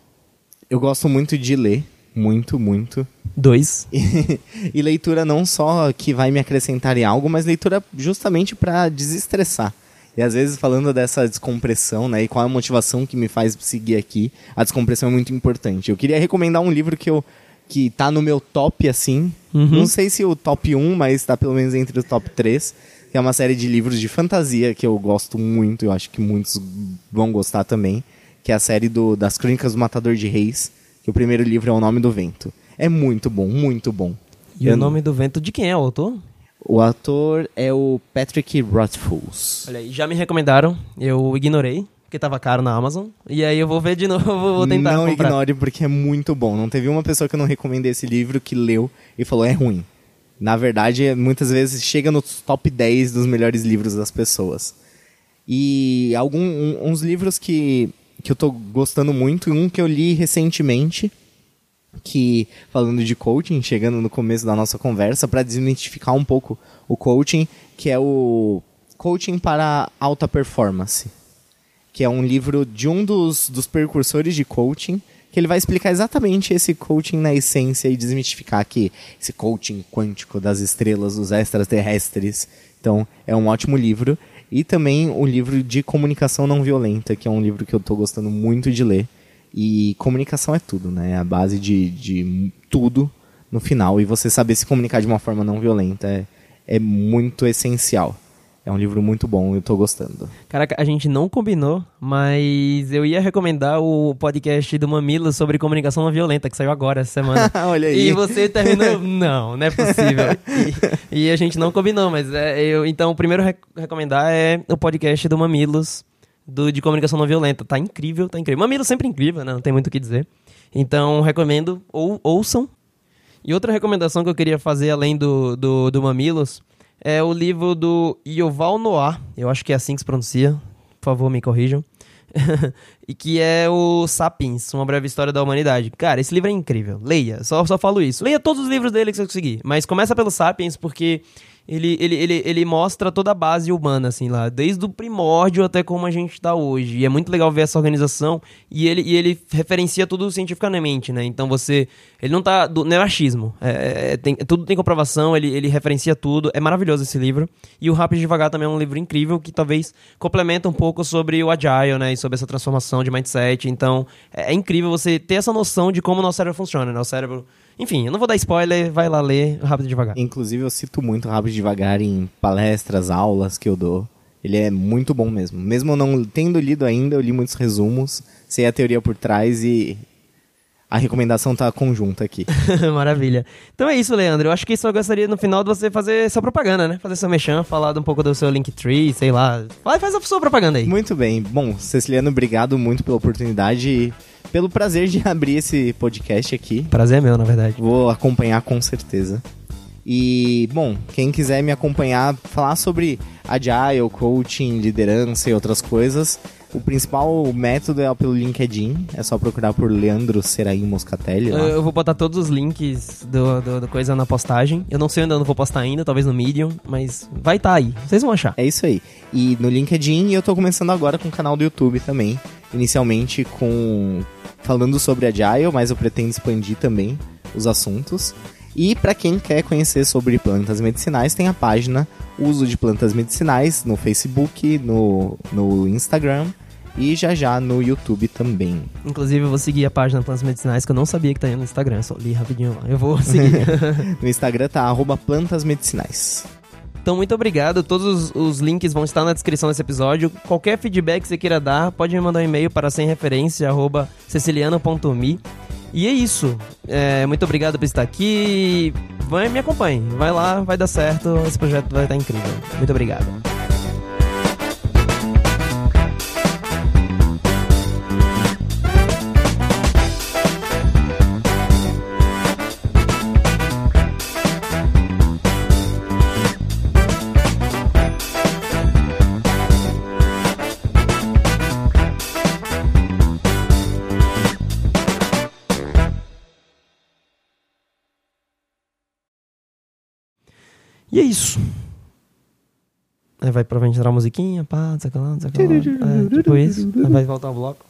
[0.68, 1.84] eu gosto muito de ler,
[2.16, 3.06] muito, muito.
[3.36, 3.86] Dois.
[3.92, 4.40] E,
[4.74, 9.72] e leitura não só que vai me acrescentar em algo, mas leitura justamente para desestressar.
[10.16, 13.54] E às vezes falando dessa descompressão, né, e qual é a motivação que me faz
[13.60, 15.90] seguir aqui, a descompressão é muito importante.
[15.90, 17.22] Eu queria recomendar um livro que eu
[17.68, 19.66] que tá no meu top assim, Uhum.
[19.66, 22.74] não sei se o top 1, mas tá pelo menos entre os top 3,
[23.10, 26.20] que é uma série de livros de fantasia que eu gosto muito, eu acho que
[26.20, 26.60] muitos
[27.10, 28.04] vão gostar também,
[28.44, 30.70] que é a série do, das Crônicas do Matador de Reis,
[31.06, 32.52] que o primeiro livro é O Nome do Vento.
[32.76, 34.12] É muito bom, muito bom.
[34.58, 36.18] E Eu o não- nome do vento de quem é o autor?
[36.68, 39.66] O ator é o Patrick Rothfuss.
[39.68, 43.06] Olha aí, já me recomendaram, eu ignorei, porque tava caro na Amazon.
[43.30, 45.26] E aí eu vou ver de novo, vou tentar não comprar.
[45.28, 46.56] ignore porque é muito bom.
[46.56, 49.52] Não teve uma pessoa que eu não recomendei esse livro que leu e falou é
[49.52, 49.84] ruim.
[50.40, 54.74] Na verdade, muitas vezes chega nos top 10 dos melhores livros das pessoas.
[55.46, 57.90] E algum, um- livros que,
[58.26, 61.12] que eu tô gostando muito, um que eu li recentemente,
[62.02, 66.58] que falando de coaching, chegando no começo da nossa conversa, para desmistificar um pouco
[66.88, 68.60] o coaching, que é o
[68.98, 71.08] Coaching para Alta Performance
[71.96, 75.00] que é um livro de um dos, dos percursores de coaching,
[75.32, 80.38] que ele vai explicar exatamente esse coaching na essência e desmistificar que esse coaching quântico
[80.38, 82.46] das estrelas, dos extraterrestres.
[82.78, 84.18] Então, é um ótimo livro.
[84.50, 87.96] E também o livro de comunicação não violenta, que é um livro que eu estou
[87.96, 89.06] gostando muito de ler.
[89.54, 91.12] E comunicação é tudo, né?
[91.12, 93.10] É a base de, de tudo
[93.50, 94.00] no final.
[94.00, 96.26] E você saber se comunicar de uma forma não violenta é,
[96.66, 98.16] é muito essencial.
[98.66, 100.28] É um livro muito bom, eu estou gostando.
[100.48, 106.02] Caraca, a gente não combinou, mas eu ia recomendar o podcast do Mamilo sobre comunicação
[106.02, 107.48] não violenta, que saiu agora essa semana.
[107.68, 108.08] Olha aí.
[108.08, 108.98] E você terminou.
[108.98, 110.24] não, não é possível.
[111.12, 112.84] E, e a gente não combinou, mas é, eu.
[112.84, 116.04] Então, o primeiro rec recomendar é o podcast do Mamilos,
[116.44, 117.64] do, de comunicação não violenta.
[117.64, 118.58] Tá incrível, tá incrível.
[118.58, 119.52] Mamilos sempre incrível, né?
[119.52, 120.26] Não tem muito o que dizer.
[120.74, 122.68] Então, recomendo, ou, ouçam.
[123.44, 126.60] E outra recomendação que eu queria fazer, além do, do, do Mamilos,
[127.00, 129.20] é o livro do Yuval Noah.
[129.36, 130.52] Eu acho que é assim que se pronuncia.
[131.00, 131.84] Por favor, me corrijam.
[133.08, 135.90] e que é o Sapiens, Uma Breve História da Humanidade.
[135.96, 137.00] Cara, esse livro é incrível.
[137.02, 138.24] Leia, só, só falo isso.
[138.24, 139.60] Leia todos os livros dele que você conseguir.
[139.64, 141.22] Mas começa pelo Sapiens porque
[141.68, 145.82] ele, ele, ele, ele mostra toda a base humana, assim, lá, desde o primórdio até
[145.82, 146.98] como a gente tá hoje.
[146.98, 148.40] E é muito legal ver essa organização
[148.70, 151.24] e ele, e ele referencia tudo cientificamente, né?
[151.24, 151.88] Então você.
[152.22, 152.66] Ele não tá.
[152.66, 153.52] Do, não é achismo.
[153.60, 156.50] É, é, tem, tudo tem comprovação, ele, ele referencia tudo.
[156.54, 157.48] É maravilhoso esse livro.
[157.80, 161.02] E o Rápido e Devagar também é um livro incrível que talvez complementa um pouco
[161.02, 162.12] sobre o Agile, né?
[162.12, 163.68] E sobre essa transformação de mindset.
[163.68, 167.00] Então, é, é incrível você ter essa noção de como o nosso cérebro funciona, né?
[167.00, 167.44] O cérebro
[167.78, 170.16] enfim, eu não vou dar spoiler, vai lá ler rápido e devagar.
[170.16, 174.08] Inclusive, eu cito muito rápido e devagar em palestras, aulas que eu dou.
[174.42, 175.58] Ele é muito bom mesmo.
[175.58, 179.98] Mesmo não tendo lido ainda, eu li muitos resumos, sei a teoria por trás e
[180.88, 182.46] a recomendação tá conjunta aqui.
[182.94, 183.44] Maravilha.
[183.74, 184.48] Então é isso, Leandro.
[184.48, 186.98] Eu acho que só gostaria no final de você fazer sua propaganda, né?
[187.02, 189.64] Fazer seu mechan, falar um pouco do seu Linktree, sei lá.
[189.82, 190.86] Vai, faz a sua propaganda aí.
[190.86, 191.42] Muito bem.
[191.42, 194.14] Bom, Ceciliano, obrigado muito pela oportunidade e
[194.52, 196.82] pelo prazer de abrir esse podcast aqui.
[196.90, 197.76] Prazer é meu, na verdade.
[197.78, 199.42] Vou acompanhar com certeza.
[200.08, 206.38] E, bom, quem quiser me acompanhar, falar sobre agile, coaching, liderança e outras coisas,
[206.76, 209.06] o principal método é pelo LinkedIn.
[209.14, 211.50] É só procurar por Leandro Seraim Moscatelli.
[211.50, 211.58] Lá.
[211.60, 214.84] Eu vou botar todos os links do, do, do, coisa na postagem.
[214.90, 217.70] Eu não sei onde eu não vou postar ainda, talvez no Medium, mas vai estar
[217.70, 217.94] tá aí.
[218.06, 218.52] Vocês vão achar.
[218.58, 219.00] É isso aí.
[219.32, 222.38] E no LinkedIn, eu tô começando agora com o canal do YouTube também.
[222.74, 224.20] Inicialmente com
[224.60, 227.18] falando sobre Agile, mas eu pretendo expandir também
[227.54, 228.34] os assuntos.
[228.74, 232.06] E para quem quer conhecer sobre plantas medicinais, tem a página
[232.38, 236.44] Uso de Plantas Medicinais no Facebook, no, no Instagram
[236.98, 238.82] e já já no YouTube também.
[239.04, 241.56] Inclusive, eu vou seguir a página Plantas Medicinais, que eu não sabia que tá aí
[241.56, 242.88] no Instagram, só li rapidinho lá.
[242.88, 243.66] Eu vou seguir.
[244.20, 246.44] no Instagram tá arroba Plantas Medicinais.
[247.00, 247.84] Então, muito obrigado.
[247.84, 250.28] Todos os, os, links vão estar na descrição desse episódio.
[250.48, 254.08] Qualquer feedback que você queira dar, pode me mandar um e-mail para sem referência, arroba
[254.26, 255.38] ceciliano.me.
[255.92, 256.58] E é isso.
[256.88, 258.92] É, muito obrigado por estar aqui.
[259.28, 260.00] Vai, me acompanhe.
[260.18, 261.40] Vai lá, vai dar certo.
[261.46, 262.52] Esse projeto vai estar incrível.
[262.76, 263.55] Muito obrigado.
[291.16, 291.58] E é isso.
[293.40, 295.94] Aí vai provavelmente entrar a musiquinha, pá, sacanagem, sacanagem.
[295.94, 296.92] É, tipo isso.
[296.94, 297.86] Aí vai voltar o bloco.